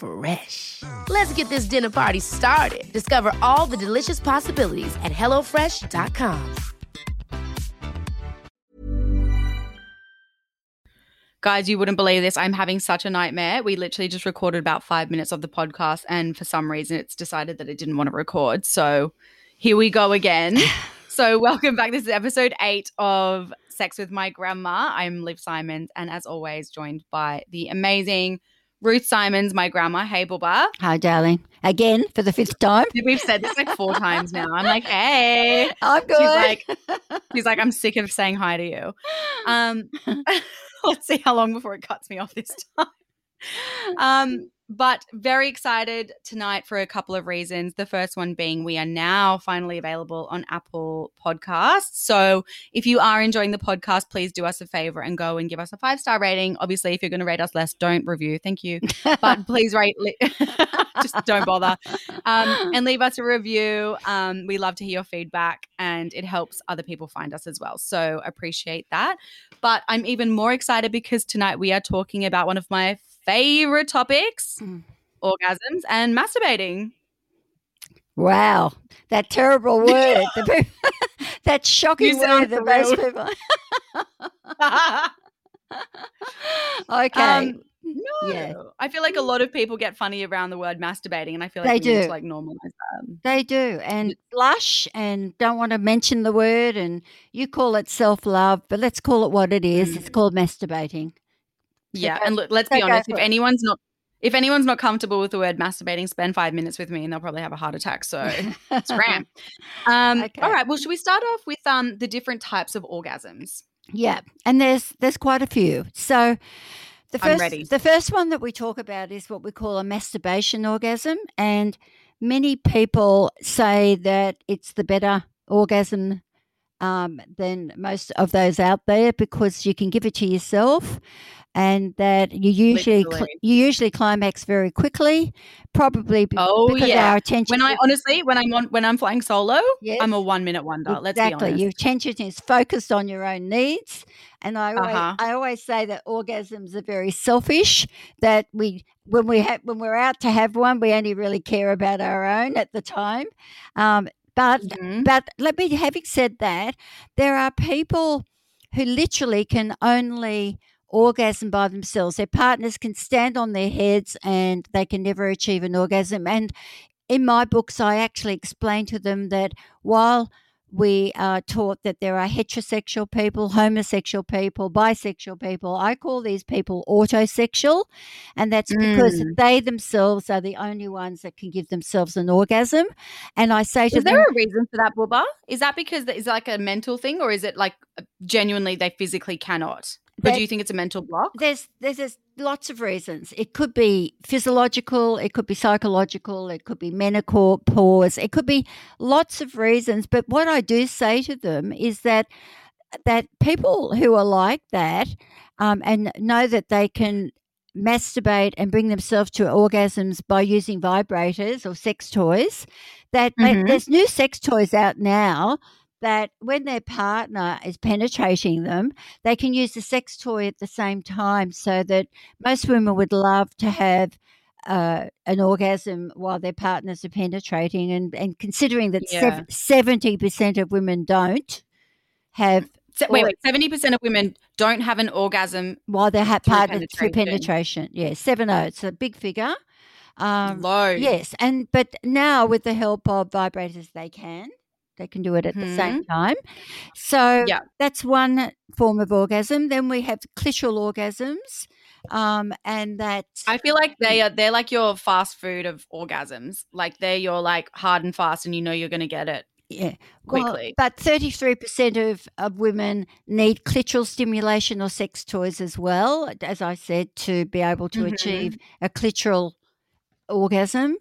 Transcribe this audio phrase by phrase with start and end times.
[0.00, 0.82] Fresh.
[1.10, 2.90] Let's get this dinner party started.
[2.90, 6.54] Discover all the delicious possibilities at hellofresh.com.
[11.42, 12.36] Guys, you wouldn't believe this.
[12.36, 13.62] I'm having such a nightmare.
[13.62, 17.14] We literally just recorded about five minutes of the podcast, and for some reason, it's
[17.14, 18.66] decided that it didn't want to record.
[18.66, 19.14] So
[19.56, 20.58] here we go again.
[21.08, 21.92] so, welcome back.
[21.92, 24.92] This is episode eight of Sex with My Grandma.
[24.92, 28.40] I'm Liv Simons, and as always, joined by the amazing
[28.82, 30.04] Ruth Simons, my grandma.
[30.04, 30.66] Hey, Bubba.
[30.80, 31.40] Hi, darling.
[31.62, 32.86] Again for the fifth time.
[33.04, 34.46] We've said this like four times now.
[34.54, 35.70] I'm like, hey.
[35.82, 36.16] I'm good.
[36.16, 38.94] She's like, she's like, I'm sick of saying hi to you.
[39.46, 39.90] Um,
[40.84, 42.86] let's see how long before it cuts me off this time.
[43.98, 47.74] Um, but very excited tonight for a couple of reasons.
[47.74, 51.94] The first one being we are now finally available on Apple Podcasts.
[51.94, 55.50] So if you are enjoying the podcast, please do us a favor and go and
[55.50, 56.56] give us a five star rating.
[56.58, 58.38] Obviously, if you're going to rate us less, don't review.
[58.38, 58.80] Thank you.
[59.20, 60.16] But please rate, li-
[61.02, 61.76] just don't bother.
[62.24, 63.96] Um, and leave us a review.
[64.06, 67.58] Um, we love to hear your feedback and it helps other people find us as
[67.58, 67.76] well.
[67.76, 69.16] So appreciate that.
[69.60, 72.98] But I'm even more excited because tonight we are talking about one of my
[73.30, 74.82] favorite topics Mm.
[75.22, 76.92] orgasms and masturbating.
[78.16, 78.72] Wow,
[79.08, 80.24] that terrible word.
[80.36, 80.66] The
[81.44, 83.28] that shocking word that most people.
[87.06, 87.22] okay.
[87.22, 88.52] Um, no, Yeah.
[88.78, 91.48] I feel like a lot of people get funny around the word masturbating, and I
[91.48, 92.08] feel like They do.
[92.08, 93.18] like normalize that.
[93.24, 96.76] They do, and blush, and don't want to mention the word.
[96.76, 97.02] And
[97.32, 99.96] you call it self love, but let's call it what it is.
[99.96, 101.12] It's called masturbating.
[101.92, 103.08] Yeah, and look, let's be honest.
[103.08, 103.78] If anyone's not,
[104.20, 107.20] if anyone's not comfortable with the word masturbating, spend five minutes with me, and they'll
[107.20, 108.04] probably have a heart attack.
[108.04, 108.30] So
[108.84, 109.26] scram.
[109.86, 110.42] Um, Okay.
[110.42, 110.66] All right.
[110.66, 113.62] Well, should we start off with um the different types of orgasms?
[113.92, 115.84] Yeah, and there's there's quite a few.
[115.94, 116.36] So
[117.12, 117.64] the I'm first ready.
[117.64, 121.76] the first one that we talk about is what we call a masturbation orgasm, and
[122.20, 126.22] many people say that it's the better orgasm
[126.80, 131.00] um, than most of those out there because you can give it to yourself.
[131.52, 135.34] And that you usually cl- you usually climax very quickly,
[135.72, 137.10] probably be- Oh, because yeah.
[137.10, 137.54] our attention.
[137.54, 139.98] When I honestly, when I'm on, when I'm flying solo, Yes.
[140.00, 140.92] I'm a one minute wonder.
[141.00, 141.48] Let's be exactly.
[141.48, 141.60] honest.
[141.60, 144.06] Your attention is focused on your own needs.
[144.42, 145.16] And I always, Uh-huh.
[145.18, 147.84] I always say that orgasms are very selfish.
[148.20, 151.72] That we, when we have, when we're out to have one, we only really care
[151.72, 153.26] about our own at the time.
[153.74, 154.08] Um,
[154.40, 155.04] but, Mhm.
[155.04, 156.76] but let me, having said that,
[157.16, 158.24] there are people
[158.74, 160.58] who literally can only
[160.88, 162.16] orgasm by themselves.
[162.16, 166.26] Their partners can stand on their heads and they can never achieve an orgasm.
[166.26, 166.52] And
[167.08, 169.52] in my books, I actually explain to them that
[169.82, 170.30] while
[170.72, 175.76] we are taught that there are heterosexual people, homosexual people, bisexual people.
[175.76, 177.84] I call these people autosexual,
[178.36, 179.36] and that's because Mm.
[179.36, 182.86] they themselves are the only ones that can give themselves an orgasm.
[183.36, 185.24] And I say to Is them, there a reason for that, Bubba?
[185.48, 188.76] Is that because is it like a mental thing, or is it like uh, genuinely
[188.76, 189.98] they physically cannot?
[190.22, 191.32] They- do you think it's a mental block?
[191.38, 193.32] there's, there's there's lots of reasons.
[193.36, 198.46] It could be physiological, it could be psychological, it could be menopause, pause, it could
[198.46, 198.66] be
[198.98, 200.06] lots of reasons.
[200.06, 202.26] But what I do say to them is that
[203.04, 205.08] that people who are like that
[205.60, 207.30] um, and know that they can
[207.76, 212.66] masturbate and bring themselves to orgasms by using vibrators or sex toys
[213.12, 213.68] that they- Mhm.
[213.68, 215.56] there's new sex toys out now
[216.00, 218.92] that when their partner is penetrating them
[219.24, 222.06] they can use the sex toy at the same time so that
[222.44, 224.18] most women would love to have
[224.66, 229.42] uh, an orgasm while their partners are penetrating and, and considering that Yeah.
[229.48, 231.62] seventy percent of women don't
[232.32, 233.34] have Se- wait, wait.
[233.44, 235.78] Seventy percent of women don't have an orgasm.
[235.86, 237.88] while they have Through penetration.
[237.92, 238.64] Yeah, seven oh.
[238.64, 239.54] It's a big figure.
[240.18, 240.90] Um, Low.
[240.90, 244.48] yes, and but now with the help of vibrators, they can.
[245.00, 245.76] They can do it at the Mhm.
[245.76, 246.36] same time.
[246.94, 247.60] So Yeah.
[247.78, 249.68] that's one form of orgasm.
[249.68, 251.66] Then we have clitoral orgasms,
[252.10, 256.64] um, and that I feel like they are they're like your fast food of orgasms.
[256.72, 259.94] Like they're your like hard and fast and you know you're gonna get it yeah,
[260.26, 260.74] well, quickly.
[260.76, 266.30] but thirty three percent of of women need clitoral stimulation or sex toys as well,
[266.42, 268.12] as I said, to be able to Mhm.
[268.12, 269.52] achieve a clitoral
[270.28, 270.96] orgasm.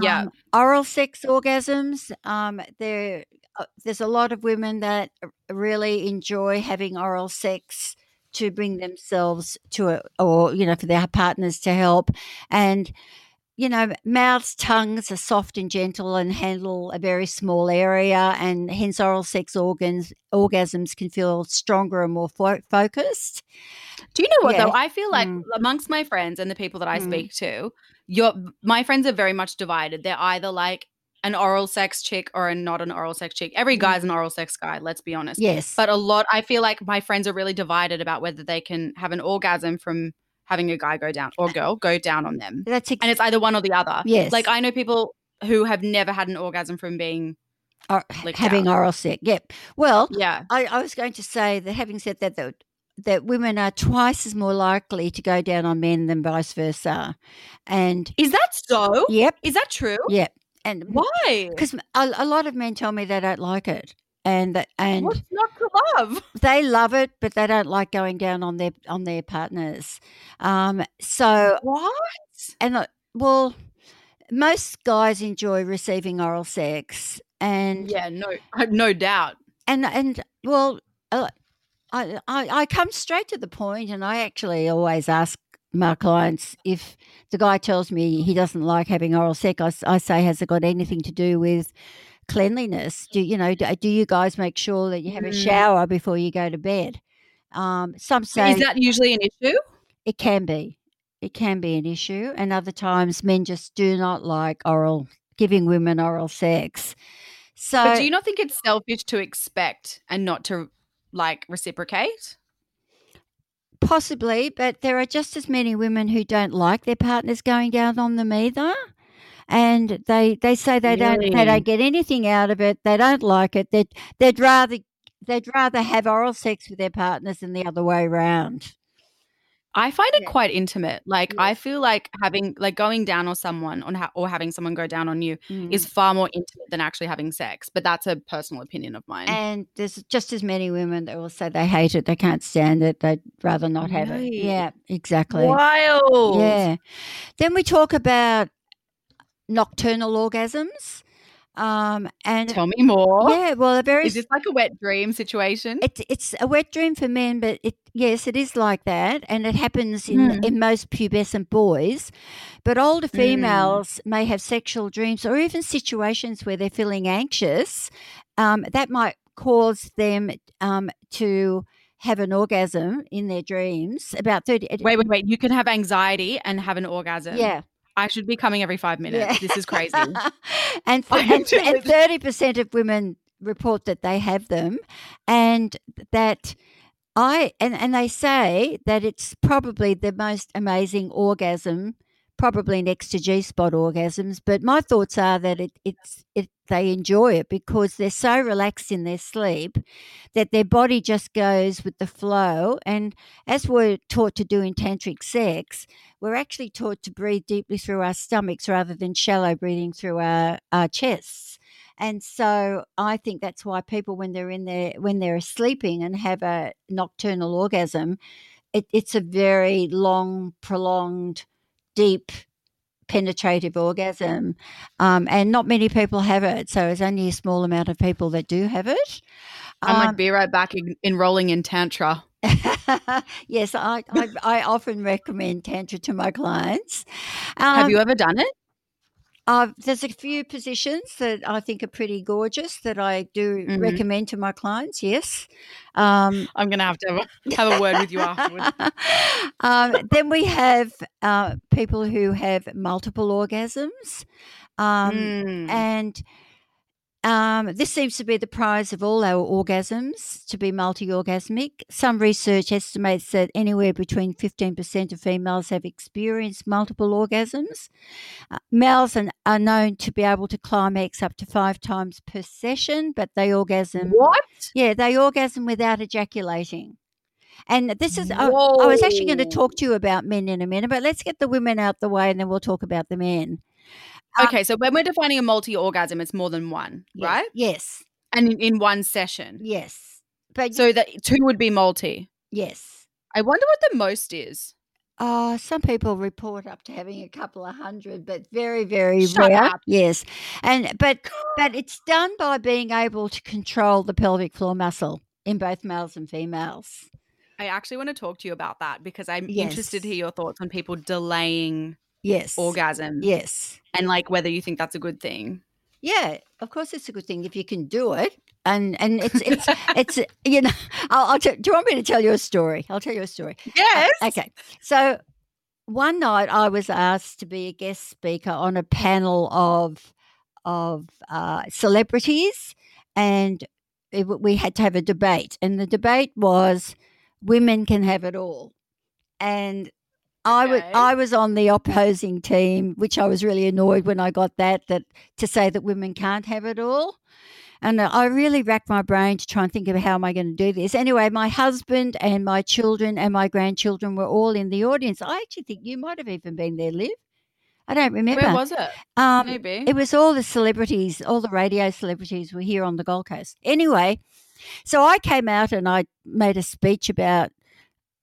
[0.00, 0.22] Yeah.
[0.22, 2.10] Um, oral sex orgasms.
[2.24, 3.24] Um, there,
[3.58, 5.10] uh, there's a lot of women that
[5.50, 7.96] really enjoy having oral sex
[8.34, 12.10] to bring themselves to it or you know, for their partners to help,
[12.50, 12.92] and
[13.56, 18.68] you know, mouths, tongues are soft and gentle and handle a very small area, and
[18.68, 23.44] hence oral sex organs orgasms can feel stronger and more fo- focused.
[24.14, 24.64] Do you know what Yeah.
[24.64, 24.72] though?
[24.72, 25.42] I feel like Mm.
[25.54, 27.04] amongst my friends and the people that I Mm.
[27.04, 27.70] speak to,
[28.06, 30.02] your my friends are very much divided.
[30.02, 30.86] They're either like
[31.22, 33.52] an oral sex chick or a not an oral sex chick.
[33.56, 33.80] Every Mm.
[33.80, 35.40] guy's an oral sex guy, let's be honest.
[35.40, 38.60] Yes, But a lot I feel like my friends are really divided about whether they
[38.60, 40.12] can have an orgasm from
[40.44, 42.62] having a guy go down or girl go down on them.
[42.66, 44.02] that's ex- And it's either one or the other.
[44.04, 45.14] yes, Like I know people
[45.44, 47.36] who have never had an orgasm from being
[47.88, 48.04] or,
[48.34, 49.20] having oral sex.
[49.22, 49.52] Yep.
[49.78, 50.44] Well, yeah.
[50.50, 52.54] I, I was going to say that having said that, that
[52.98, 57.16] that women are twice as more likely to go down on men than vice versa,
[57.66, 59.06] and Is that so?
[59.08, 59.98] yep, Is that true?
[60.08, 60.32] yep,
[60.64, 61.48] and Why?
[61.50, 63.94] because a, a lot of men tell me they don't like it,
[64.24, 65.68] and that and What's not to
[65.98, 66.22] love?
[66.40, 70.00] they love it, but they don't like going down on their on their partners.
[70.40, 71.92] Um, so What?
[72.60, 73.54] and uh, well,
[74.30, 78.26] most guys enjoy receiving oral sex, and Yeah, no,
[78.70, 79.36] no doubt.
[79.66, 80.80] and and well,
[81.12, 81.28] uh,
[81.94, 85.38] I, I I come straight to the point, and I actually always ask
[85.72, 86.96] my clients if
[87.30, 90.64] the guy tells me he doesn't like having oral sex, I say, has it got
[90.64, 91.72] anything to do with
[92.26, 93.06] cleanliness?
[93.12, 93.54] Do you know?
[93.54, 95.44] Do, do you guys make sure that you have a Mm.
[95.44, 97.00] shower before you go to bed?
[97.52, 99.56] Um, some say Is that usually an issue?
[100.04, 100.78] it can be,
[101.20, 105.06] it can be an issue, and other times men just do not like oral
[105.36, 106.96] giving women oral sex.
[107.54, 110.70] So But do you not think it's selfish to expect and not to
[111.14, 112.36] like reciprocate?
[113.80, 117.98] Possibly, but there are just as many women who don't like their partners going down
[117.98, 118.74] on them either.
[119.46, 122.78] And they, they say they don't they don't get anything out of it.
[122.82, 123.70] They don't like it.
[123.70, 124.78] They'd they'd rather
[125.26, 128.72] they'd rather have oral sex with their partners than the other way around.
[129.76, 130.30] I find it Yeah.
[130.30, 131.02] quite intimate.
[131.04, 134.74] Like I feel like having like going down on someone on ha- or having someone
[134.74, 135.72] go down on you Mm.
[135.72, 137.68] is far more intimate than actually having sex.
[137.72, 139.28] But that's a personal opinion of mine.
[139.28, 142.82] and there's just as many women that will say they hate it, they can't stand
[142.82, 144.32] it, they'd rather not have it.
[144.32, 145.44] Yeah, exactly.
[145.46, 146.40] Wild.
[146.40, 146.76] Yeah.
[147.38, 148.48] Then we talk about
[149.48, 151.02] nocturnal orgasms.
[151.56, 153.30] Um, and Tell me more.
[153.30, 155.78] yeah, well, a very Is this like a wet dream situation?
[155.82, 159.46] It's it's a wet dream for men, but it yes, it is like that, and
[159.46, 160.44] it happens in Mm.
[160.44, 162.10] in most pubescent boys.
[162.64, 163.16] But older Mm.
[163.16, 167.90] females may have sexual dreams or even situations where they're feeling anxious.
[168.36, 170.30] Um, that might cause them
[170.60, 171.64] um, to
[171.98, 174.14] have an orgasm in their dreams.
[174.18, 174.66] About thirty.
[174.80, 175.26] wait, wait, wait.
[175.28, 177.36] You can have anxiety and have an orgasm.
[177.36, 177.62] Yeah.
[177.96, 179.40] I should be coming every five minutes.
[179.40, 179.92] This is crazy.
[180.86, 184.78] and I and thirty percent of women report that they have them,
[185.26, 185.76] and
[186.12, 186.54] that
[187.16, 191.94] I and and they say that it's probably the most amazing orgasm,
[192.36, 194.40] probably next to G spot orgasms.
[194.44, 198.90] But my thoughts are that it it's it they enjoy it because they're so relaxed
[198.90, 199.76] in their sleep
[200.34, 202.78] that their body just goes with the flow.
[202.86, 203.14] And
[203.46, 205.86] as we're taught to do in tantric sex,
[206.20, 210.58] we're actually taught to breathe deeply through our stomachs rather than shallow breathing through our,
[210.72, 211.58] our chests.
[211.98, 216.16] And so I think that's why people, when they're in there, when they're sleeping and
[216.16, 218.18] have a nocturnal orgasm,
[218.72, 221.44] it, it's a very long, prolonged,
[221.94, 222.32] deep,
[223.08, 224.56] penetrative orgasm.
[224.98, 226.68] Um, and not many people have it.
[226.68, 229.22] So it's only a small amount of people that do have it.
[229.82, 232.24] I'm like, Um, be right back en- enrolling in Tantra.
[233.48, 237.04] yes, I, I, I often recommend Tantra to my clients.
[237.56, 238.48] Have Um, you ever done it?
[239.46, 243.76] Uh, there's a few positions that I think are pretty gorgeous that I do Mhm.
[243.76, 245.02] recommend to my clients.
[245.02, 245.48] Yes.
[245.94, 248.72] Um, I'm going to have to have a, have a word with you afterwards.
[249.60, 254.24] um, then we have uh, people who have multiple orgasms,
[254.78, 255.68] um, Mm.
[255.68, 256.22] and
[257.24, 261.82] Um, this seems to be the prize of all our orgasms to be multi orgasmic.
[261.90, 267.88] Some research estimates that anywhere between 15% of females have experienced multiple orgasms.
[268.50, 272.42] Uh, males are, are known to be able to climax up to five times per
[272.42, 274.10] session, but they orgasm.
[274.10, 274.70] What?
[274.74, 276.98] Yeah, they orgasm without ejaculating.
[277.68, 280.60] And this is, I, I was actually going to talk to you about men in
[280.60, 283.08] a minute, but let's get the women out the way and then we'll talk about
[283.08, 283.60] the men.
[284.38, 287.48] Um, Okay, so when we're defining a multi orgasm, it's more than one, Yes, right?
[287.54, 288.02] Yes.
[288.32, 289.60] And in, in one session.
[289.62, 290.20] Yes.
[290.54, 292.30] But So that two would be multi.
[292.50, 293.06] yes.
[293.36, 294.74] I wonder what the most is.
[295.18, 299.50] Oh, some people report up to having a couple of hundred, but very, very Shut
[299.50, 299.62] rare.
[299.64, 299.80] up.
[299.86, 300.24] Yes,
[300.62, 301.18] and but
[301.56, 306.16] but it's done by being able to control the pelvic floor muscle in both males
[306.16, 307.10] and females.
[307.58, 310.30] I actually want to talk to you about that because I'm interested to hear your
[310.32, 312.58] thoughts on people delaying Yes.
[312.58, 313.78] orgasm Yes.
[313.92, 315.62] and like whether you think that's a good thing.
[316.02, 319.40] Yeah, of course, it's a good thing if you can do it, and and it's
[319.46, 319.66] it's
[319.96, 320.70] it's you know.
[321.08, 322.84] I'll, I'll tell, do you want me to tell you a story?
[322.90, 323.56] I'll tell you a story.
[323.74, 324.10] Yes.
[324.22, 324.52] Okay.
[324.82, 325.18] So
[325.86, 330.12] one night I was asked to be a guest speaker on a panel of
[330.66, 332.74] of uh, celebrities,
[333.16, 333.64] and
[334.12, 336.94] it, we had to have a debate, and the debate was
[337.42, 338.72] women can have it all,
[339.40, 339.90] and.
[340.44, 344.30] I was I was on the opposing team, which I was really annoyed when I
[344.30, 345.02] got that that
[345.38, 347.16] to say that women can't have it all.
[347.80, 350.56] And I really racked my brain to try and think of how am I going
[350.56, 350.94] to do this.
[350.94, 355.20] Anyway, my husband and my children and my grandchildren were all in the audience.
[355.20, 357.10] I actually think you might have even been there, Liv.
[357.86, 358.40] I don't remember.
[358.40, 358.78] Where was it?
[359.18, 359.84] um, Maybe.
[359.86, 363.58] it was all the celebrities, all the radio celebrities were here on the Gold Coast.
[363.62, 364.20] Anyway,
[364.86, 367.52] so I came out and I made a speech about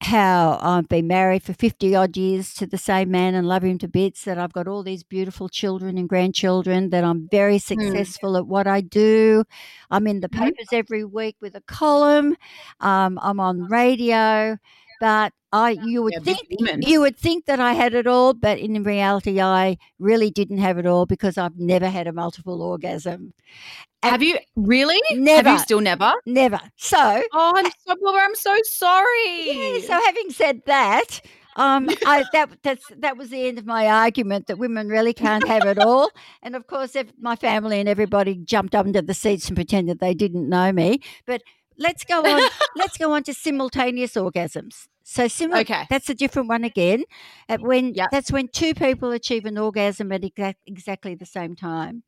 [0.04, 3.78] how I've been married for 50 odd years to the same man and love him
[3.80, 8.38] to bits, that I've got all these beautiful children and grandchildren, that I'm very successful
[8.38, 9.44] at what I do.
[9.92, 10.56] I'm in the Mhm.
[10.56, 12.36] papers every week with a column.
[12.80, 14.58] Um, I'm on radio.
[15.02, 16.48] But I, you would Yeah, think
[16.88, 20.78] you would think that I had it all, but in reality, I really didn't have
[20.78, 23.34] it all because I've never had a multiple orgasm.
[24.04, 25.02] Have you really?
[25.12, 25.50] Never.
[25.50, 26.14] Have you still never?
[26.26, 26.60] Never.
[26.78, 29.48] So, Oh, I'm so I'm so sorry.
[29.48, 31.22] yeah, so having said that,
[31.56, 35.46] um, I, that that's that was the end of my argument that women really can't
[35.48, 36.12] have it all.
[36.42, 40.00] And of course, if my family and everybody jumped up into the seats and pretended
[40.00, 41.00] they didn't know me.
[41.26, 41.42] But
[41.78, 42.42] let's go on.
[42.76, 44.88] let's go on to simultaneous orgasms.
[45.04, 45.62] So similar.
[45.62, 45.86] Okay.
[45.90, 47.04] that's a different one again.
[47.50, 48.10] At when Yep.
[48.12, 52.04] that's when two people achieve an orgasm at exact, exactly the same time.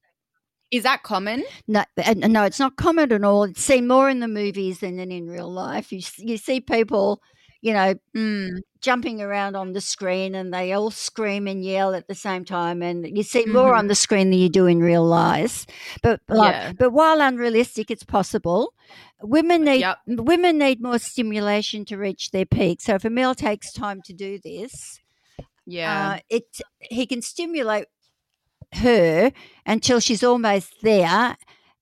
[0.72, 1.44] Is that common?
[1.68, 1.84] No,
[2.16, 3.44] no, it's not common at all.
[3.44, 5.92] It's seen more in the movies than in real life.
[5.92, 7.22] You you see people,
[7.63, 8.60] you know, Mm.
[8.82, 12.84] jumping around on the screen and they all scream and yell at the same time
[12.84, 15.65] and you see more on the screen than you do in real life
[16.03, 16.74] but like, Yeah.
[16.77, 18.74] but while unrealistic it's possible
[19.22, 19.98] women need Yep.
[20.08, 24.13] women need more stimulation to reach their peak so if a male takes time to
[24.13, 25.00] do this
[25.65, 26.15] Yeah.
[26.15, 27.86] uh, it he can stimulate
[28.74, 29.32] her
[29.65, 31.38] until she's almost there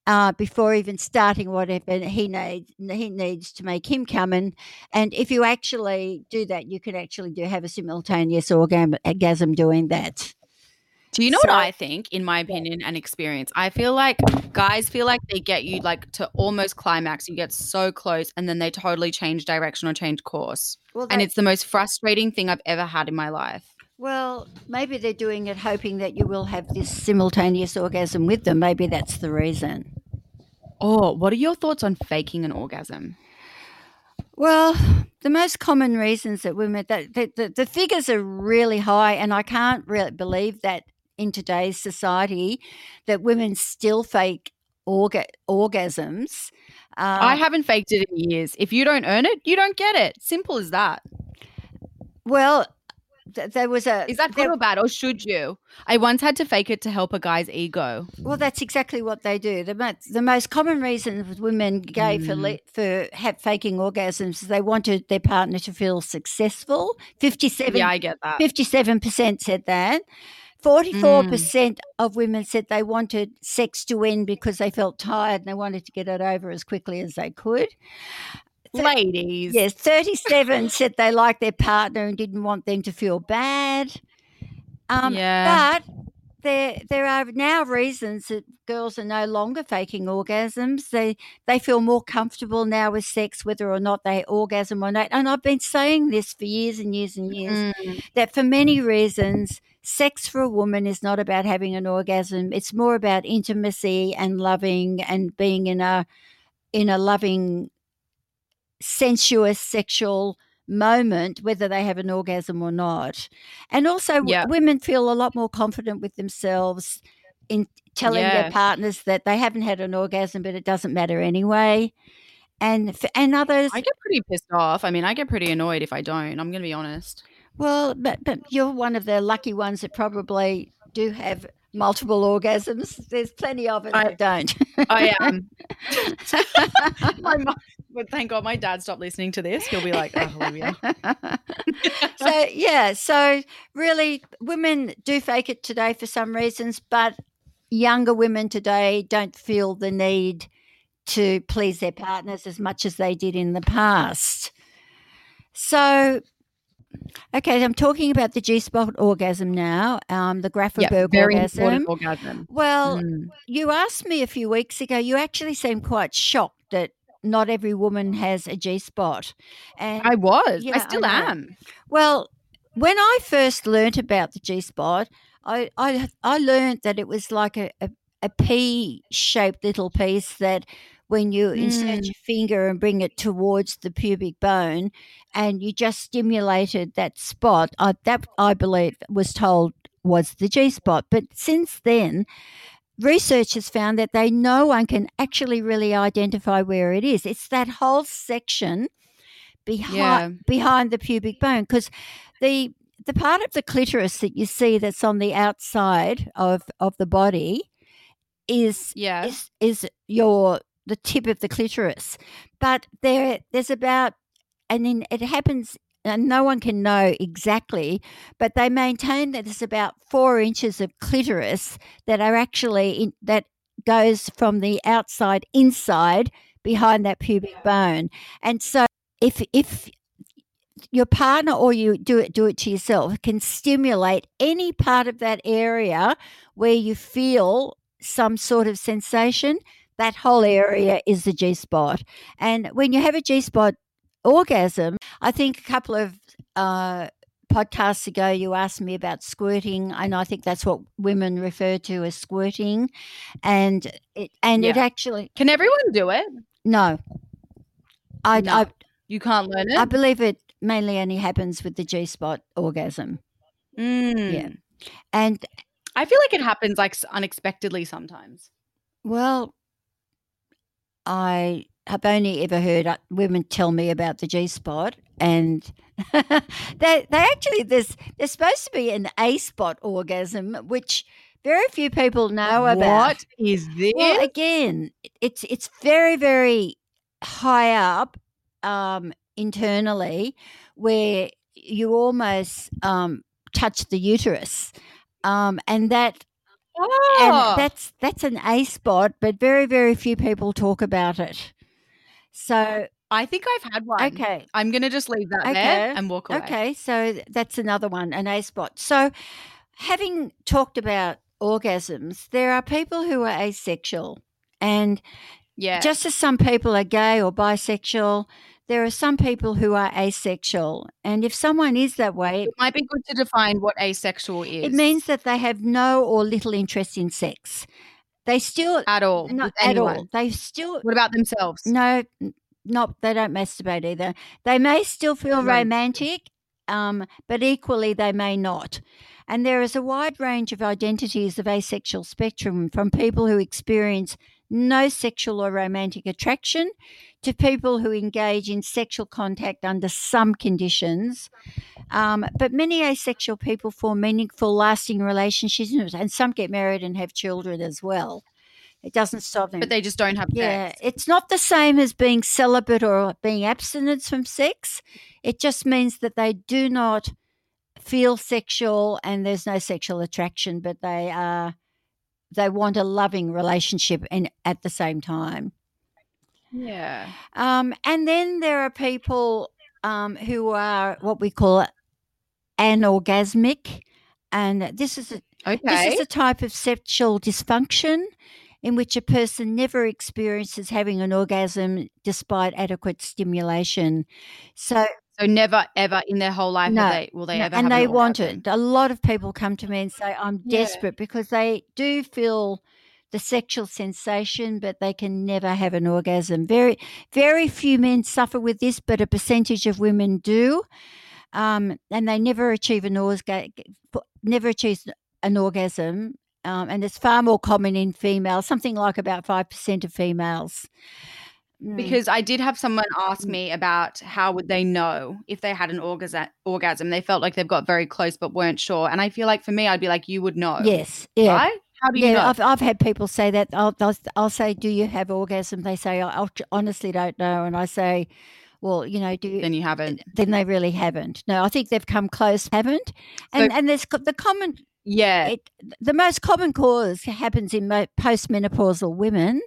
[0.06, 4.52] uh, before even starting whatever he needs he needs to make him come and
[4.92, 9.52] and if you actually do that you can actually do have a simultaneous orgasm, orgasm
[9.54, 10.34] doing that
[11.12, 13.52] Do you know So- what I think, in my opinion and experience?
[13.54, 14.16] I feel like
[14.54, 17.28] guys feel like they get you like to almost climax.
[17.28, 20.78] You get so close, and then they totally change direction or change course.
[20.94, 23.71] well And it's the most frustrating thing I've ever had in my life.
[24.02, 28.58] Well maybe they're doing it hoping that you will have this simultaneous orgasm with them
[28.58, 29.92] maybe that's the reason
[30.84, 33.16] Oh, what are your thoughts on faking an orgasm?
[34.34, 34.74] Well,
[35.20, 39.32] the most common reasons that women that the, the, the figures are really high, and
[39.32, 40.82] I can't really believe that
[41.16, 42.58] in today's society
[43.06, 44.50] that women still fake
[44.88, 46.50] orga- orgasms.
[46.96, 48.56] Uh, I haven't faked it in years.
[48.58, 50.20] If you don't earn it, you don't get it.
[50.20, 51.02] Simple as that.
[52.24, 52.66] well,
[53.34, 55.58] th- there was a Is that good there- or bad, or should you?
[55.86, 58.06] I once had to fake it to help a guy's ego.
[58.18, 59.64] Well, that's exactly what they do.
[59.64, 62.40] The, mo- the most common reason women for Mm.
[62.40, 66.96] le- for have faking orgasms is they wanted their partner to feel successful.
[67.20, 68.38] Fifty-seven Yeah, I get that.
[68.38, 70.02] 57% said that.
[70.62, 75.54] 44% of women said they wanted sex to end because they felt tired and they
[75.54, 77.68] wanted to get it over as quickly as they could.
[78.74, 79.54] Ladies.
[79.54, 83.92] Yes, 37 said they liked their partner and didn't want them to feel bad.
[84.88, 85.78] Um, Yeah.
[85.78, 85.84] But
[86.42, 90.90] there there are now reasons that girls are no longer faking orgasms.
[90.90, 95.08] They they feel more comfortable now with sex, whether or not they orgasm or not.
[95.10, 98.02] And I've been saying this for years and years and years Mm.
[98.14, 102.52] that for many reasons, sex for a woman is not about having an orgasm.
[102.52, 106.06] It's more about intimacy and loving and being in a
[106.72, 107.70] in a loving,
[108.82, 110.36] sensuous, sexual
[110.68, 113.28] moment, whether they have an orgasm or not.
[113.70, 114.46] And also, w- Yeah.
[114.46, 117.02] women feel a lot more confident with themselves
[117.48, 118.42] in telling Yeah.
[118.42, 121.92] their partners that they haven't had an orgasm, but it doesn't matter anyway.
[122.60, 124.84] And f- and others, I get pretty pissed off.
[124.84, 126.38] I mean, I get pretty annoyed if I don't.
[126.38, 127.24] I'm going to be honest.
[127.58, 132.96] well, but but you're one of the lucky ones that probably do have multiple orgasms.
[133.08, 134.54] There's plenty of it I- that don't.
[134.88, 135.50] I am.
[137.20, 137.36] my
[137.94, 139.66] but thank God my dad stopped listening to this.
[139.66, 140.76] He'll be like, oh, Olivia.
[142.16, 143.42] so yeah, so
[143.74, 147.18] really, women do fake it today for some reasons, but
[147.70, 150.46] younger women today don't feel the need
[151.06, 154.52] to please their partners as much as they did in the past.
[155.52, 156.20] So,
[157.34, 161.64] okay, I'm talking about the G spot orgasm now, um, the Grafenberg very orgasm.
[161.64, 162.46] important orgasm.
[162.50, 163.28] Well, Mm.
[163.46, 164.98] you asked me a few weeks ago.
[164.98, 169.34] You actually seemed quite shocked that not every woman has a G spot,
[169.78, 170.64] and I was.
[170.64, 171.26] Yeah, I I still know.
[171.30, 171.56] am.
[171.88, 172.30] well,
[172.74, 175.08] when I first learnt about the G spot,
[175.44, 177.90] I I I learnt that it was like a, a,
[178.22, 180.66] a pea shaped little piece that
[181.08, 182.08] when you insert Mm.
[182.08, 184.90] your finger and bring it towards the pubic bone,
[185.34, 187.70] and you just stimulated that spot.
[187.78, 189.72] I, that I believe was told
[190.04, 192.24] was the G spot, but since then.
[193.00, 197.24] Research has found that they no one can actually really identify where it is.
[197.26, 198.88] It's that whole section
[199.64, 200.30] behind Yeah.
[200.46, 201.90] behind the pubic bone because
[202.40, 202.74] the
[203.06, 207.06] the part of the clitoris that you see that's on the outside of of the
[207.06, 207.70] body
[208.48, 209.24] is Yeah.
[209.26, 212.18] is is your the tip of the clitoris
[212.60, 214.14] but there there's about
[214.68, 218.02] and then it happens and no one can know exactly
[218.38, 223.44] but they maintain that there's about four inches of clitoris that are actually in, that
[223.84, 226.30] goes from the outside inside
[226.62, 228.10] behind that pubic bone.
[228.42, 228.86] And so
[229.20, 229.90] if if
[230.90, 235.18] your partner or you do it do it to yourself can stimulate any part of
[235.18, 236.16] that area
[236.54, 239.58] where you feel some sort of sensation
[239.98, 242.02] that whole area is the G spot.
[242.38, 243.74] And when you have a G spot
[244.24, 246.18] orgasm I think a couple of
[246.56, 247.08] uh
[247.52, 252.04] podcasts ago you asked me about squirting and I think that's what women refer to
[252.04, 252.90] as squirting
[253.42, 256.26] and it and it actually Can everyone do it?
[256.64, 256.98] no
[258.24, 258.52] I, No.
[258.52, 258.66] I
[259.08, 259.78] You can't learn it.
[259.78, 263.18] I believe it mainly only happens with the G spot orgasm.
[263.78, 264.58] Mm.
[265.12, 265.44] And
[265.96, 268.50] I feel like it happens like unexpectedly sometimes.
[269.04, 269.54] well,
[271.04, 275.70] I have only ever heard uh, women tell me about the G spot, and
[276.12, 276.26] they
[276.78, 281.04] they actually there's there's supposed to be an A spot orgasm, which
[281.44, 283.16] very few people know about.
[283.16, 283.92] What is this?
[283.96, 286.76] Well, again, it's it's very very
[287.22, 288.16] high up
[288.62, 290.36] um, internally,
[290.74, 293.22] where you almost um,
[293.54, 294.72] touch the uterus,
[295.24, 296.24] um, and that
[296.78, 301.52] oh, and that's that's an A spot, but very very few people talk about it.
[302.32, 304.02] So I think I've had one.
[304.14, 305.52] okay, I'm gonna just leave that Okay.
[305.52, 306.38] there and walk away.
[306.38, 308.78] Okay, so that's another one, an A spot.
[308.78, 309.10] So,
[309.76, 314.18] having talked about orgasms, there are people who are asexual,
[314.60, 315.00] and
[315.56, 315.80] Yeah.
[315.80, 318.26] just as some people are gay or bisexual,
[318.68, 320.88] there are some people who are asexual.
[321.04, 324.64] And if someone is that way, it might be good to define what asexual is.
[324.64, 327.66] it means that they have no or little interest in sex.
[328.26, 329.28] They still at all.
[329.28, 329.96] not at anyone.
[329.96, 330.08] all.
[330.12, 331.62] They still What about themselves?
[331.66, 332.04] No,
[332.64, 334.14] not they don't masturbate either.
[334.44, 335.58] They may still feel Right.
[335.58, 336.30] romantic,
[336.68, 338.80] um, but equally they may not.
[339.28, 344.16] And there is a wide range of identities of asexual spectrum from people who experience
[344.52, 346.70] no sexual or romantic attraction
[347.22, 351.30] to people who engage in sexual contact under some conditions.
[351.90, 357.12] Um, but many asexual people form meaningful, lasting relationships, and some get married and have
[357.12, 358.24] children as well.
[358.82, 359.60] It doesn't stop them.
[359.60, 360.80] But they just don't have Yeah, sex.
[360.82, 364.82] it's not the same as being celibate or being abstinent from sex.
[365.22, 367.08] It just means that they do not
[367.78, 371.54] feel sexual and there's no sexual attraction, but they are
[372.34, 375.52] they want a loving relationship and at the same time.
[376.52, 377.08] Yeah.
[377.34, 379.50] Um, and then there are people
[379.82, 381.66] um, who are what we call
[382.58, 383.80] anorgasmic,
[384.30, 385.60] and this is a, Okay.
[385.64, 388.04] This is a type of sexual dysfunction
[388.62, 394.06] in which a person never experiences having an orgasm despite adequate stimulation.
[394.54, 394.86] So,
[395.22, 397.64] so never ever in their whole life No, will they, will they no, ever and
[397.72, 398.46] have they an want it.
[398.46, 400.60] A lot of people come to me and say, I'm Yeah.
[400.60, 402.62] desperate because they do feel
[403.12, 406.46] the sexual sensation, but they can never have an orgasm.
[406.46, 406.78] Very,
[407.12, 410.62] very few men suffer with this, but a percentage of women do.
[411.34, 413.52] Um, and they never achieve an orgasm,
[414.22, 414.80] never achieve
[415.22, 416.14] an orgasm.
[416.44, 420.66] Um, and it's far more common in females, something like about 5% of females.
[421.62, 421.76] Mm.
[421.76, 423.30] Because I did have someone ask Mm.
[423.30, 426.26] me about how would they know if they had an orgasm.
[426.44, 426.90] Orgasm.
[426.90, 428.90] They felt like they've got very close but weren't sure.
[428.90, 431.34] And I feel like for me, I'd be like, you would know, yes, yeah.
[431.34, 431.58] right?
[431.80, 432.20] How do you yeah, know?
[432.20, 433.48] I've, I've had people say that.
[433.52, 435.62] I'll, I'll, I'll say, Do you have orgasm?
[435.62, 437.44] They say, I, honestly don't know.
[437.44, 438.06] And I say,
[438.60, 440.02] Well, you know, do you, then you haven't.
[440.14, 441.24] then they really haven't.
[441.28, 442.92] No, I think they've come close, haven't.
[443.32, 445.28] And So- and there's the common, Yeah.
[445.28, 449.40] it, the most common cause happens in mo- postmenopausal women.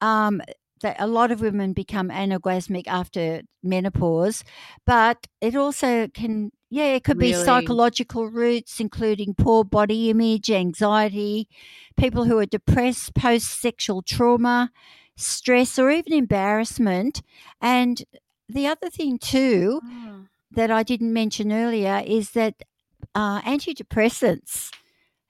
[0.00, 0.42] Um,
[0.84, 4.44] that a lot of women become anorgasmic after menopause,
[4.86, 11.48] but it also can, yeah, it could be psychological roots, including poor body image, anxiety,
[11.96, 14.70] people who are depressed, post sexual trauma,
[15.16, 17.22] stress, or even embarrassment.
[17.60, 18.04] And
[18.48, 19.80] the other thing, too,
[20.50, 22.54] that I didn't mention earlier is that
[23.14, 24.70] uh, antidepressants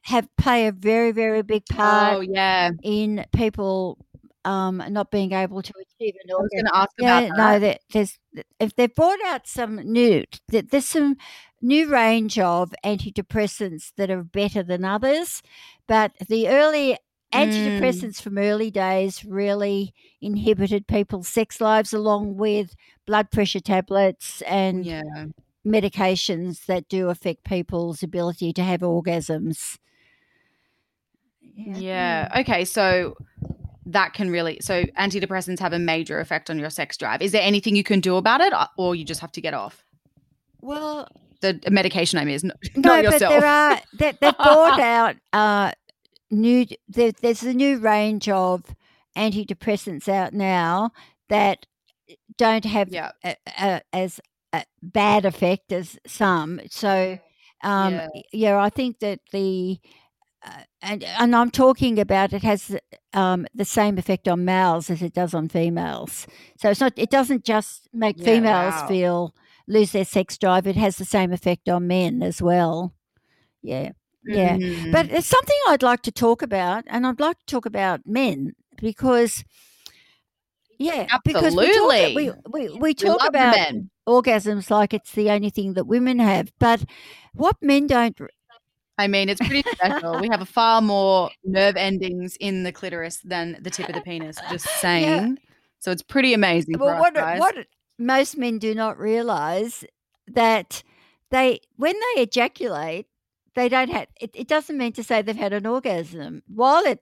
[0.03, 2.71] have play a very very big part Oh, yeah.
[2.83, 3.99] in people
[4.45, 7.37] um, not being able to achieve an I was going to ask Yeah, about that.
[7.37, 8.19] no, that there's
[8.61, 11.17] if they've brought out some new, that there's some
[11.63, 15.43] new range of antidepressants that are better than others,
[15.89, 16.99] but the early
[17.33, 17.41] Mm.
[17.41, 22.75] antidepressants from early days really inhibited people's sex lives, along with
[23.07, 25.03] blood pressure tablets and Yeah.
[25.67, 29.79] medications that do affect people's ability to have orgasms.
[31.41, 32.29] Yeah.
[32.41, 32.65] Okay.
[32.65, 33.17] So
[33.87, 37.21] that can really, so antidepressants have a major effect on your sex drive.
[37.23, 39.55] Is there anything you can do about it uh, or you just have to get
[39.55, 39.85] off?
[40.61, 41.09] Well,
[41.41, 45.17] The medication, I mean, is not, no, not but there are they, they've brought out
[45.33, 45.73] uh,
[46.31, 46.67] new.
[46.89, 48.63] There, there's a new range of
[49.17, 50.91] antidepressants out now
[51.29, 51.67] that
[52.39, 53.13] don't have Yeah.
[53.25, 54.21] a, a, as
[54.53, 56.61] a bad effect as some.
[56.71, 57.19] So,
[57.63, 58.09] um, Yeah.
[58.33, 58.59] yeah.
[58.59, 59.79] I think that the
[60.83, 62.77] and and I'm talking about it has
[63.13, 66.27] um, the same effect on males as it does on females.
[66.59, 66.93] So it's not.
[66.97, 68.89] It doesn't just make Yeah, females wow.
[68.89, 69.35] feel
[69.67, 70.67] lose their sex drive.
[70.67, 72.93] It has the same effect on men as well.
[73.63, 73.93] Yeah.
[74.27, 74.57] Yeah.
[74.57, 74.93] Mhm.
[74.93, 78.53] But it's something I'd like to talk about, and I'd like to talk about men
[78.77, 79.45] because,
[80.79, 82.15] yeah, because we talk, Absolutely.
[82.15, 83.57] we, we, we We talk the about
[84.07, 86.85] orgasms like it's the only thing that women have, but
[87.35, 88.19] what men don't,
[88.97, 90.21] I mean, it's pretty special.
[90.21, 94.01] we have a far more nerve endings in the clitoris than the tip of the
[94.01, 94.37] penis.
[94.51, 95.39] Just saying.
[95.81, 96.79] So it's pretty amazing.
[96.79, 97.41] well, what guys.
[97.41, 97.67] what
[97.99, 99.85] most men do not realize
[100.29, 100.83] that
[101.31, 103.07] they when they ejaculate,
[103.55, 104.07] they don't have.
[104.21, 106.43] It, it doesn't mean to say they've had an orgasm.
[106.47, 107.01] While it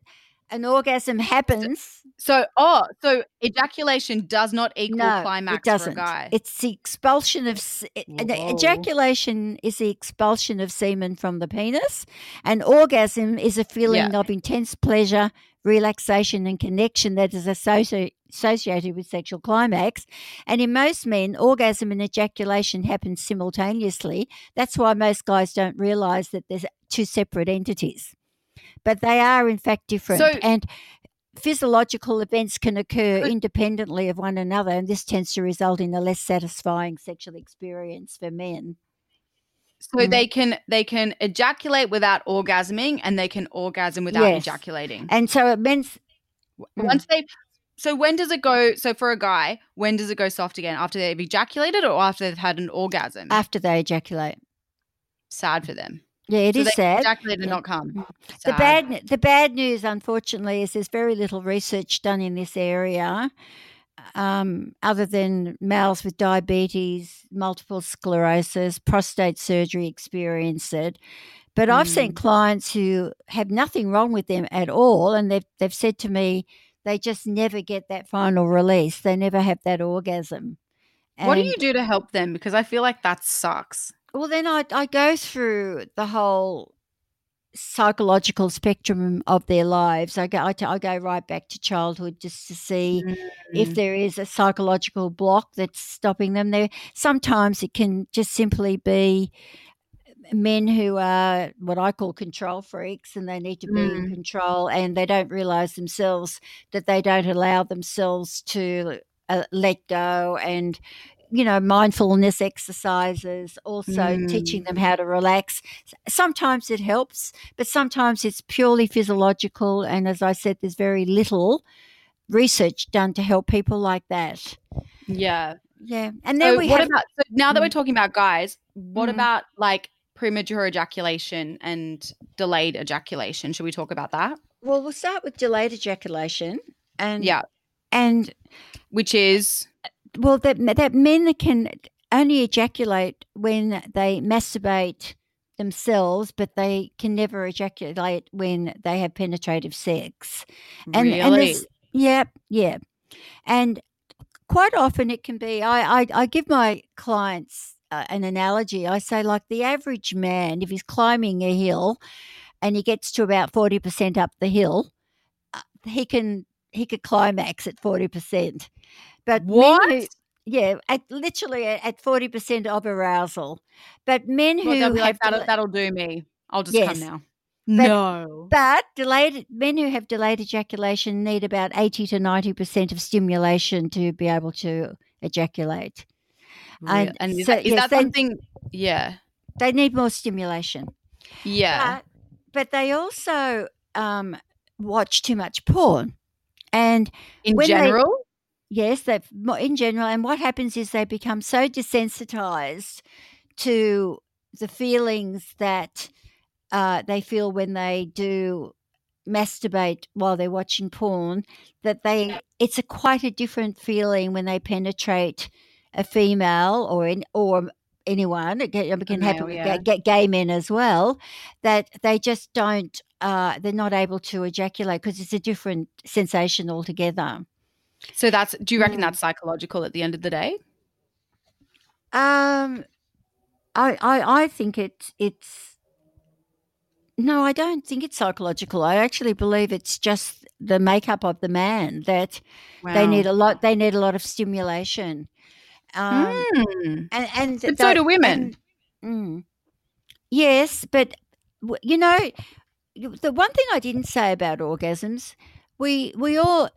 [0.53, 5.95] an orgasm happens, So, oh, so ejaculation does not equal no, climax it doesn't.
[5.95, 6.29] for a guy.
[6.33, 8.55] It's the expulsion of s- and the Whoa.
[8.55, 12.07] ejaculation is the expulsion of semen from the penis,
[12.45, 15.31] and orgasm is a feeling of intense pleasure,
[15.65, 20.07] relaxation, and connection that is associ- associated with sexual climax.
[20.47, 24.29] And in most men, orgasm and ejaculation happen simultaneously.
[24.57, 28.15] That's why most guys don't realize that there's two separate entities,
[28.85, 30.21] but they are in fact different.
[30.21, 30.67] So- and
[31.37, 35.95] physiological events can occur But- independently of one another, and this tends to result in
[35.95, 38.77] a less satisfying sexual experience for men.
[39.81, 40.11] So Mhm.
[40.11, 44.43] they can they can ejaculate without orgasming, and they can orgasm without Yes.
[44.47, 45.07] ejaculating.
[45.11, 45.99] And so it means
[46.59, 47.27] W- Once they,
[47.77, 48.75] so when does it go?
[48.75, 50.77] So for a guy, when does it go soft again?
[50.77, 53.29] After they've ejaculated, or after they've had an orgasm?
[53.33, 54.37] after they ejaculate.
[55.31, 56.03] Sad for them.
[56.29, 57.05] Yeah, it so is sad.
[57.05, 57.47] And Yeah.
[57.47, 58.07] not come.
[58.45, 63.31] The bad, the bad news, unfortunately, is there's very little research done in this area,
[64.15, 70.99] um, other than males with diabetes, multiple sclerosis, prostate surgery experience it.
[71.55, 72.17] But I've seen Mm.
[72.17, 76.47] clients who have nothing wrong with them at all, and they've they've said to me
[76.85, 79.01] they just never get that final release.
[79.01, 80.57] They never have that orgasm.
[81.19, 82.33] What do you do to help them?
[82.33, 83.93] Because I feel like that sucks.
[84.15, 86.75] Well, then I, I go through the whole
[87.55, 90.17] psychological spectrum of their lives.
[90.19, 93.17] I go, I, t- I go right back to childhood just to see Mm.
[93.55, 96.71] if there is a psychological block that's stopping them there.
[96.95, 99.31] Sometimes it can just simply be
[100.33, 104.15] men who are what I call control freaks and they need to be in Mm.
[104.15, 106.41] control and they don't realize themselves
[106.73, 110.79] that they don't allow themselves to uh, let go and
[111.35, 114.67] you know mindfulness exercises also teaching Mm.
[114.67, 115.63] them how to relax
[116.09, 121.65] sometimes it helps but sometimes it's purely physiological and as i said there's very little
[122.29, 124.57] research done to help people like that
[125.07, 125.55] Yeah.
[125.85, 127.79] yeah and then So we what have about so now that we're Mm.
[127.79, 129.15] talking about guys, what Mm.
[129.15, 133.53] about like premature ejaculation and delayed ejaculation?
[133.53, 134.39] Should we talk about that?
[134.63, 136.61] well we'll start with delayed ejaculation
[136.99, 137.43] and Yeah.
[137.91, 138.33] and
[138.91, 139.67] Which is
[140.19, 141.69] well that that men can
[142.11, 145.15] only ejaculate when they masturbate
[145.59, 150.45] themselves but they can never ejaculate when they have penetrative sex.
[150.93, 151.21] And really?
[151.21, 152.79] and this yeah yeah
[153.47, 153.81] and
[154.49, 158.89] quite often it can be i i, I give my clients uh, an analogy.
[158.89, 161.99] I say like the average man if he's climbing a hill
[162.63, 164.91] and he gets to about 40% up the hill
[165.53, 168.69] uh, he can he could climax at 40%
[169.27, 169.91] but men what?
[169.91, 170.07] who,
[170.45, 173.61] yeah, at literally at, at 40% of arousal.
[174.07, 176.25] But men who Well, they'll be have like that'll, dela- that'll do me.
[176.51, 176.89] I'll just Yes.
[176.99, 177.23] come now.
[177.67, 178.49] But- no.
[178.51, 184.13] but delayed men who have delayed ejaculation need about 80 to 90% of stimulation to
[184.13, 186.05] be able to ejaculate.
[186.81, 188.37] Real- and and is so, that, is yes, that they- something?
[188.73, 189.15] Yeah.
[189.61, 190.89] They need more stimulation.
[191.45, 191.97] Yeah.
[191.97, 192.05] But,
[192.53, 194.37] but they also um,
[194.81, 196.15] watch too much porn.
[196.73, 197.11] And
[197.45, 198.27] In when they- general.
[198.75, 199.21] Yes, they
[199.61, 203.03] in general, and what happens is they become so desensitized
[203.57, 204.19] to
[204.59, 206.09] the feelings that
[206.73, 208.75] uh, they feel when they do
[209.29, 211.45] masturbate while they're watching porn
[211.83, 215.51] that they it's a quite a different feeling when they penetrate
[215.93, 217.71] a female or in, or
[218.07, 219.77] anyone it can, it can male, happen yeah.
[219.77, 221.21] ga- ga- gay men as well
[221.63, 226.71] that they just don't uh, they're not able to ejaculate because it's a different sensation
[226.71, 227.45] altogether
[228.15, 228.55] So that's.
[228.63, 229.03] Do you reckon Mm.
[229.03, 230.59] that's psychological at the end of the day?
[232.13, 232.85] Um,
[233.75, 235.79] I, I, I think it's it's.
[237.19, 238.83] No, I don't think it's psychological.
[238.83, 242.41] I actually believe it's just the makeup of the man that
[242.83, 243.61] they need a lot.
[243.61, 245.29] They need a lot of stimulation.
[245.95, 247.09] Um, Mm.
[247.13, 248.57] and and But so do women.
[249.03, 249.45] and- mm.
[250.31, 251.15] yes, but
[251.83, 252.19] you know,
[252.97, 255.35] the one thing I didn't say about orgasms,
[255.83, 256.69] we we all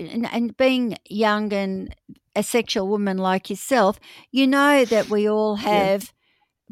[0.00, 1.94] and, and being young and
[2.36, 3.98] a sexual woman like yourself,
[4.30, 6.12] you know that we all have.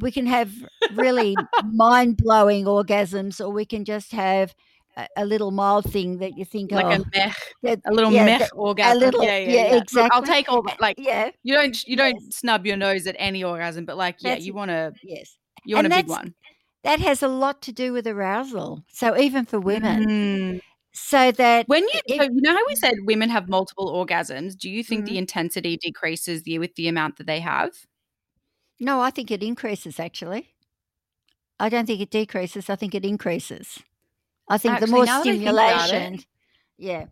[0.00, 0.50] We can have
[0.94, 1.37] really
[1.72, 4.55] mind blowing orgasms, or we can just have
[4.96, 8.11] a, a little mild thing that you think, Like oh, a mech, that- a little
[8.12, 8.98] yeah, mech that- orgasm.
[9.00, 9.83] little- yeah, yeah, yeah, yeah.
[9.92, 10.81] Look, I'll take all that.
[10.81, 12.37] Like yeah, you don't you don't Yes.
[12.37, 15.37] snub your nose at any orgasm, but like yeah, That's you want to yes.
[15.66, 16.35] you want And a big one.
[16.83, 18.83] That has a lot to do with arousal.
[18.88, 20.61] So even for women, Mm.
[20.92, 24.57] So that When you if- so you know how we said women have multiple orgasms,
[24.57, 25.09] do you think Mhm.
[25.09, 27.70] the intensity decreases the with the amount that they have?
[28.83, 30.55] no, I think it increases actually.
[31.59, 32.70] I don't think it decreases.
[32.70, 33.79] I think it increases.
[34.48, 36.24] I think Actually, the more now that I think about it- stimulation,
[36.79, 37.07] yeah,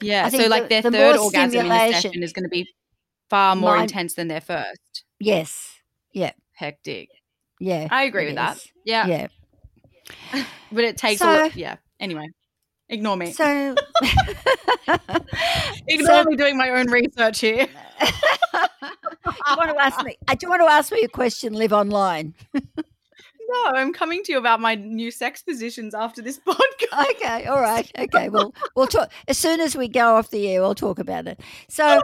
[0.00, 2.48] Yeah, so like the- their the third orgasm in a stimulation- session is going to
[2.48, 2.74] be
[3.30, 5.04] far more intense than their first.
[5.20, 5.78] yes,
[6.12, 7.08] yeah, Hectic.
[7.60, 7.86] yeah.
[7.90, 10.42] I agree it with that Yeah, Yeah.
[10.72, 11.54] but it takes a So- lot.
[11.56, 11.76] Yeah.
[12.00, 12.28] Anyway,
[12.88, 13.32] ignore me.
[13.32, 13.74] So,
[15.88, 17.66] ignore so- me doing my own research here.
[18.00, 20.16] do you want to ask me?
[20.28, 21.52] uh, Do you want to ask me a question?
[21.52, 22.34] Live online.
[23.46, 27.10] No, I'm coming to you about my new sex positions after this podcast.
[27.10, 27.90] Okay, all right.
[27.98, 30.62] Okay, well, we'll talk as soon as we go off the air.
[30.62, 31.40] We'll talk about it.
[31.68, 32.00] So,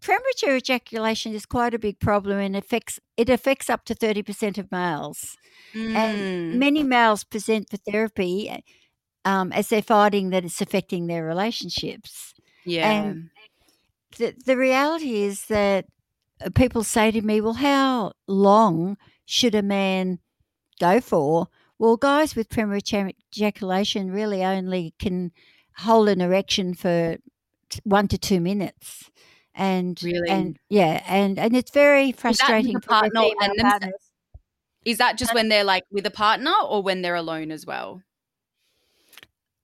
[0.00, 4.58] premature ejaculation is quite a big problem, and affects it affects up to thirty percent
[4.58, 5.36] of males.
[5.74, 5.94] Mm.
[5.94, 8.62] And many males present for therapy
[9.24, 12.34] um, as they're finding that it's affecting their relationships.
[12.64, 12.90] yeah.
[12.90, 13.30] and-
[14.18, 15.86] The, the reality is that
[16.44, 20.18] uh, people say to me, "Well, how long should a man
[20.80, 21.46] go for?"
[21.78, 25.30] Well, guys with premature ejaculation really only can
[25.76, 27.16] hold an erection for
[27.70, 29.10] t- one to two minutes,
[29.54, 30.28] and Really?
[30.28, 34.10] and yeah, and and it's very frustrating for partner and partners.
[34.84, 38.02] Is that just when they're like with a partner or when they're alone as well?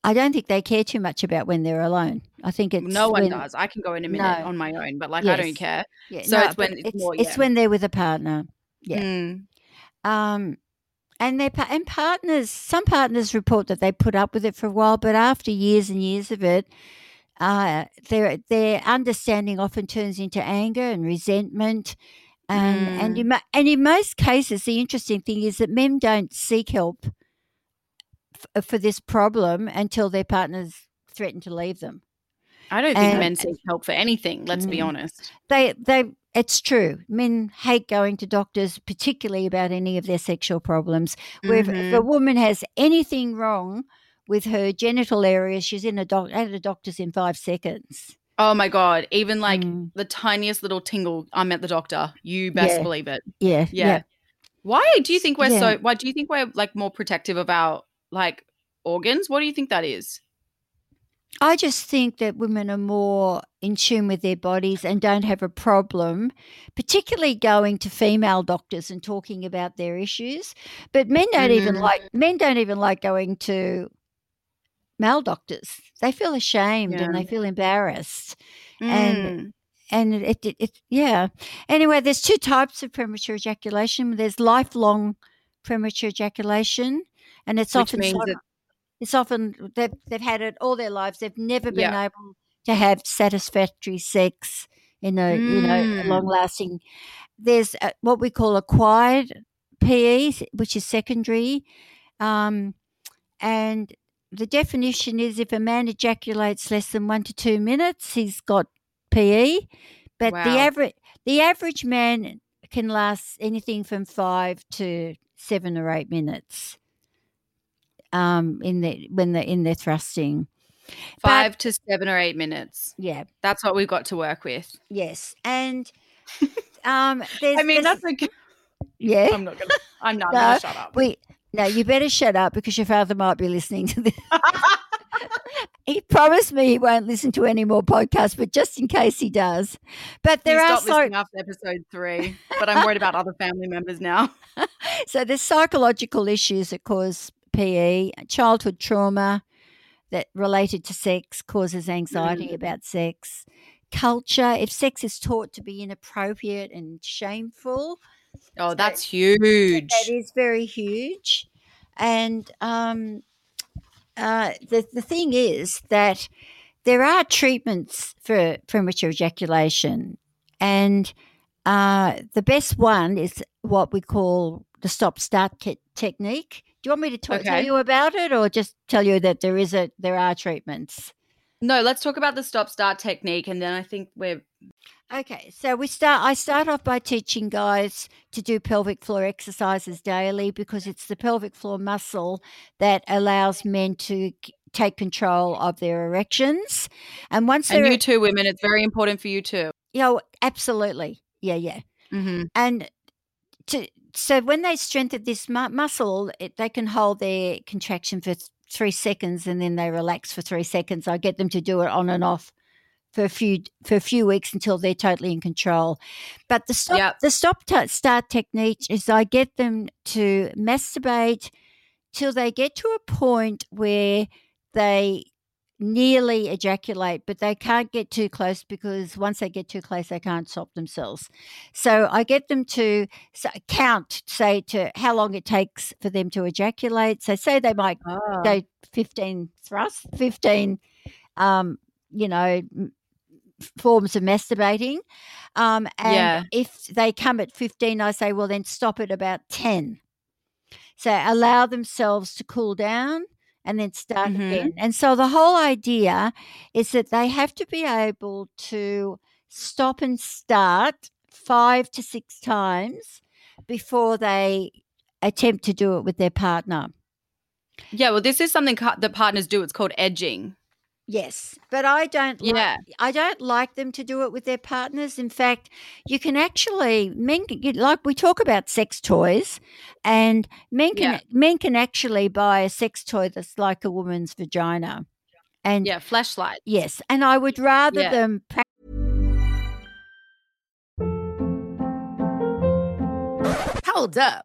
[0.09, 2.23] I don't think they care too much about when they're alone.
[2.45, 3.55] I think it's no one when- does.
[3.55, 4.47] I can go in a minute No.
[4.47, 5.85] on my own, but like I don't care.
[6.11, 7.37] Yeah, So it's when it's more- yeah.
[7.37, 8.45] when they're with a partner.
[8.83, 9.03] Yeah.
[9.03, 9.47] Mm.
[10.05, 10.59] Um,
[11.19, 14.71] and pa- and partners, some partners report that they put up with it for a
[14.71, 16.67] while, but after years and years of it,
[17.41, 21.97] uh, their their understanding often turns into anger and resentment,
[22.49, 23.03] And Mm.
[23.03, 27.07] and in, and in most cases, the interesting thing is that men don't seek help
[28.55, 30.75] f- for this problem until their partners
[31.13, 32.03] threaten to leave them.
[32.71, 34.45] I don't think And- men seek help for anything.
[34.45, 34.87] Let's be Mm.
[34.87, 35.33] honest.
[35.49, 36.99] They they it's true.
[37.09, 41.17] Men hate going to doctors, particularly about any of their sexual problems.
[41.43, 43.85] Where if- if a woman has anything wrong
[44.29, 48.17] with her genital area, she's in a doc- at a doctor's in five seconds.
[48.39, 49.07] Oh my god!
[49.13, 49.93] Even like Mm.
[49.95, 52.13] the tiniest little tingle, I'm at the doctor.
[52.23, 52.83] You best Yeah.
[52.83, 53.23] believe it.
[53.41, 54.03] Yeah, Yeah.
[54.63, 55.61] Why do you think we're Yeah.
[55.61, 55.79] so?
[55.79, 58.45] Why do you think we're like more protective of our like
[58.85, 59.29] organs?
[59.29, 60.21] What do you think that is?
[61.41, 65.43] I just think that women are more in tune with their bodies and don't have
[65.43, 66.33] a problem,
[66.75, 70.55] particularly going to female doctors and talking about their issues.
[70.93, 71.81] But men don't even Mhm.
[71.83, 73.91] like men don't even like going to
[74.99, 75.69] male doctors.
[76.01, 78.37] They feel ashamed and they feel embarrassed.
[78.81, 79.53] And- Mm.
[79.93, 81.29] And it, it, it, yeah.
[81.69, 84.17] Anyway, there's two types of premature ejaculation.
[84.17, 85.15] There's lifelong
[85.63, 87.05] premature ejaculation,
[87.47, 88.41] and it's Which often that- of-
[89.01, 91.19] it's often they've they've had it all their lives.
[91.19, 92.05] They've never been Yeah.
[92.05, 94.67] able to have satisfactory sex
[95.03, 96.07] in a you know Mm.
[96.07, 96.81] long lasting.
[97.39, 99.45] There's uh what we call acquired
[99.81, 101.65] PE, which is secondary,
[102.19, 102.75] um,
[103.41, 103.93] and
[104.33, 108.67] the definition is if a man ejaculates less than one to two minutes, he's got
[109.11, 109.69] PE.
[110.19, 110.95] But the average
[111.27, 116.79] the average man can last anything from five to seven or eight minutes
[118.13, 120.47] um in the when they're in their thrusting.
[121.23, 122.95] But- Five to seven or eight minutes.
[122.97, 123.25] Yeah.
[123.43, 124.77] That's what we've got to work with.
[124.89, 125.35] Yes.
[125.45, 125.91] And
[126.85, 128.29] um there's I mean, there's- that's a.
[128.99, 129.31] yeah.
[129.33, 129.75] I'm not gonna.
[130.01, 130.95] I'm not No, gonna shut up.
[130.97, 131.17] we
[131.53, 134.15] no, you better shut up because your father might be listening to this.
[135.87, 139.31] he promised me he won't listen to any more podcasts, but just in case he
[139.31, 139.79] does.
[140.23, 143.33] But there He are stopped so listening after episode three, but I'm worried about other
[143.35, 144.31] family members now.
[145.07, 149.43] so there's psychological issues that cause PE, childhood trauma
[150.11, 152.55] that related to sex causes anxiety Mm.
[152.55, 153.45] about sex.
[153.91, 157.99] Culture, if sex is taught to be inappropriate and shameful,
[158.59, 159.91] Oh, that's huge.
[159.91, 161.49] that is very huge.
[161.97, 163.23] And um,
[164.17, 166.29] uh, the the thing is that
[166.85, 170.19] there are treatments for premature ejaculation,
[170.61, 171.13] and
[171.65, 176.63] uh, the best one is what we call the stop start te- technique.
[176.87, 179.41] Do you want me to talk, tell you about it, or just tell you that
[179.41, 181.13] there is a there are treatments?
[181.61, 184.43] No, let's talk about the stop start technique, and then I think we're
[185.13, 186.23] Okay, so we start.
[186.23, 191.17] I start off by teaching guys to do pelvic floor exercises daily because it's the
[191.17, 192.41] pelvic floor muscle
[192.79, 194.31] that allows men to
[194.73, 196.89] take control of their erections.
[197.33, 198.47] And once and you too, women.
[198.47, 199.73] It's very important for you too.
[199.93, 201.81] you know, absolutely, yeah, yeah.
[202.13, 202.43] Mm-hmm.
[202.55, 202.89] And
[203.67, 208.35] to so when they strengthen this mu- muscle, it, they can hold their contraction for
[208.35, 211.07] th- three seconds and then they relax for three seconds.
[211.07, 212.51] I get them to do it on and off
[213.13, 215.99] for a few for a few weeks until they're totally in control.
[216.49, 217.19] But the stop Yep.
[217.21, 221.51] the stop t- start technique is I get them to masturbate
[222.13, 224.27] till they get to a point where
[224.75, 225.25] they
[225.79, 230.21] nearly ejaculate, but they can't get too close because once they get too close, they
[230.21, 231.29] can't stop themselves.
[231.73, 233.07] So I get them to
[233.69, 237.23] count, say, to how long it takes for them to ejaculate.
[237.23, 238.43] So say they might Oh.
[238.43, 238.63] go
[238.93, 240.79] 15 thrusts, 15,
[241.37, 241.79] um,
[242.11, 242.63] you know,
[243.79, 244.99] forms of masturbating.
[245.57, 246.43] Um, and Yeah.
[246.53, 250.01] if they come at 15, I say, well, then stop at about 10.
[250.97, 253.25] So allow themselves to cool down
[253.67, 254.47] and then start Mhm.
[254.53, 254.73] again.
[254.79, 256.33] And so the whole idea
[256.73, 263.21] is that they have to be able to stop and start five to six times
[263.67, 264.71] before they
[265.21, 266.89] attempt to do it with their partner.
[267.91, 269.63] Yeah, well, this is something ca- that partners do.
[269.63, 270.57] It's called edging.
[271.09, 272.77] Yes, but I don't like Yeah.
[272.99, 275.19] I don't like them to do it with their partners.
[275.21, 275.71] In fact,
[276.09, 279.61] you can actually men can like we talk about sex toys,
[280.05, 281.21] and men can Yeah.
[281.31, 285.07] men can actually buy a sex toy that's like a woman's vagina.
[285.63, 286.59] And Yeah, Fleshlight.
[286.65, 288.11] yes, and I would rather Yeah.
[288.11, 288.63] them pra-
[293.87, 294.45] Hold up.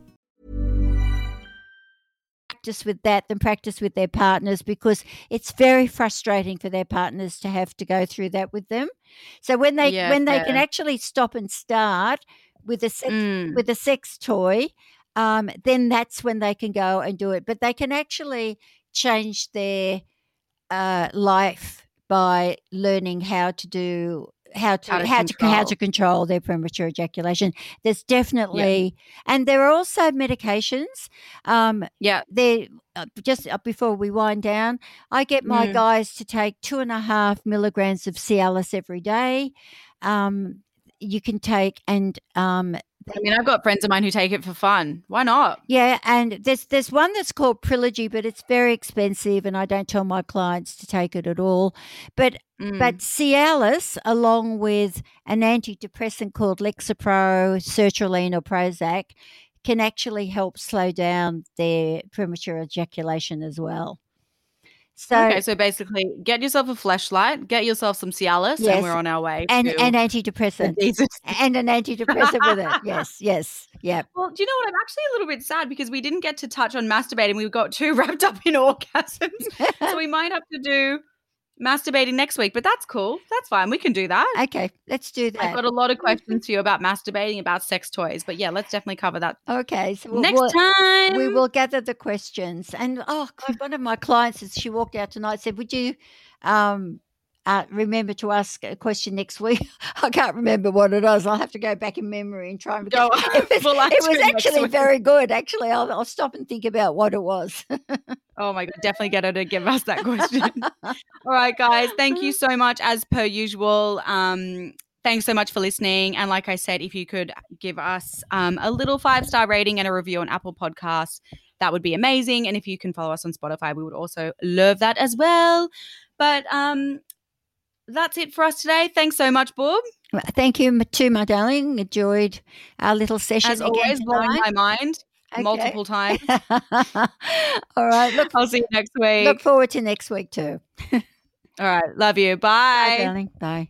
[2.61, 7.39] Practice with that than practice with their partners because it's very frustrating for their partners
[7.39, 8.87] to have to go through that with them.
[9.41, 12.23] So when they Yeah, when they can actually stop and start
[12.63, 13.55] with a sex Mm.
[13.55, 14.67] with a sex toy,
[15.15, 17.45] um, then that's when they can go and do it.
[17.47, 18.59] But they can actually
[18.93, 20.01] change their
[20.69, 25.65] uh, life by learning how to do how to How to how to how control.
[25.65, 27.53] to control their premature ejaculation.
[27.83, 28.95] There's definitely
[29.25, 31.09] and there are also medications.
[31.45, 32.23] Um, Yeah.
[32.29, 34.79] they uh, just uh, before we wind down,
[35.11, 35.73] I get my Mm.
[35.73, 39.51] guys to take two and a half milligrams of Cialis every day.
[40.01, 40.63] Um,
[40.99, 42.75] you can take and um,
[43.15, 45.03] I mean, I've got friends of mine who take it for fun.
[45.07, 45.61] Why not?
[45.67, 49.87] yeah, and there's there's one that's called Priligy, but it's very expensive, and I don't
[49.87, 51.75] tell my clients to take it at all.
[52.15, 52.77] But Mm.
[52.77, 59.05] but Cialis, along with an antidepressant called Lexapro, sertraline, or Prozac,
[59.63, 63.99] can actually help slow down their premature ejaculation as well.
[64.95, 68.75] So okay, so basically, get yourself a Fleshlight, get yourself some Cialis, Yes.
[68.75, 69.47] and we're on our way.
[69.49, 70.75] and an antidepressant
[71.39, 72.81] and an antidepressant with it.
[72.83, 74.03] Yes, yes, yeah.
[74.15, 74.67] Well, do you know what?
[74.67, 77.35] I'm actually a little bit sad because we didn't get to touch on masturbating.
[77.35, 79.29] We got too wrapped up in orgasms.
[79.79, 80.99] so we might have to do
[81.59, 83.17] masturbating next week, but that's cool.
[83.29, 83.69] That's fine.
[83.69, 84.25] We can do that.
[84.43, 85.43] Okay, let's do that.
[85.43, 88.49] I've got a lot of questions for you about masturbating, about sex toys, but yeah,
[88.49, 91.15] let's definitely cover that okay, so we'll- next we'll- time.
[91.17, 92.73] we will gather the questions.
[92.77, 95.95] And oh God, one of my clients, as she walked out tonight, said, "Would you
[96.43, 96.99] um,
[97.45, 99.67] uh, remember to ask a question next week?"
[100.03, 101.25] I can't remember what it was.
[101.25, 102.89] I'll have to go back in memory and try and.
[102.89, 105.31] Go- it was, we'll it was actually very good.
[105.31, 107.65] Actually, I'll, I'll stop and think about what it was.
[108.41, 110.41] Oh my god, definitely get her to give us that question.
[110.83, 110.93] All
[111.25, 114.01] right, guys, thank you so much as per usual.
[114.05, 114.73] Um
[115.03, 118.59] thanks so much for listening and like I said, if you could give us um,
[118.61, 121.21] a little five-star rating and a review on Apple Podcasts,
[121.59, 124.31] that would be amazing and if you can follow us on Spotify, we would also
[124.41, 125.69] love that as well.
[126.17, 126.99] But um
[127.93, 128.89] that's it for us today.
[128.93, 129.81] Thanks so much, Bob.
[130.35, 131.79] Thank you too, my darling.
[131.79, 132.39] Enjoyed
[132.79, 135.41] our little session As always, blowing my mind Okay.
[135.43, 136.19] multiple times.
[136.49, 138.13] All right.
[138.13, 139.25] Look, I'll see you next week.
[139.25, 140.59] look forward to next week too.
[140.93, 141.01] All
[141.59, 142.35] right, love you.
[142.37, 143.03] Bye, Bye.
[143.05, 143.29] darling.
[143.39, 143.69] Bye.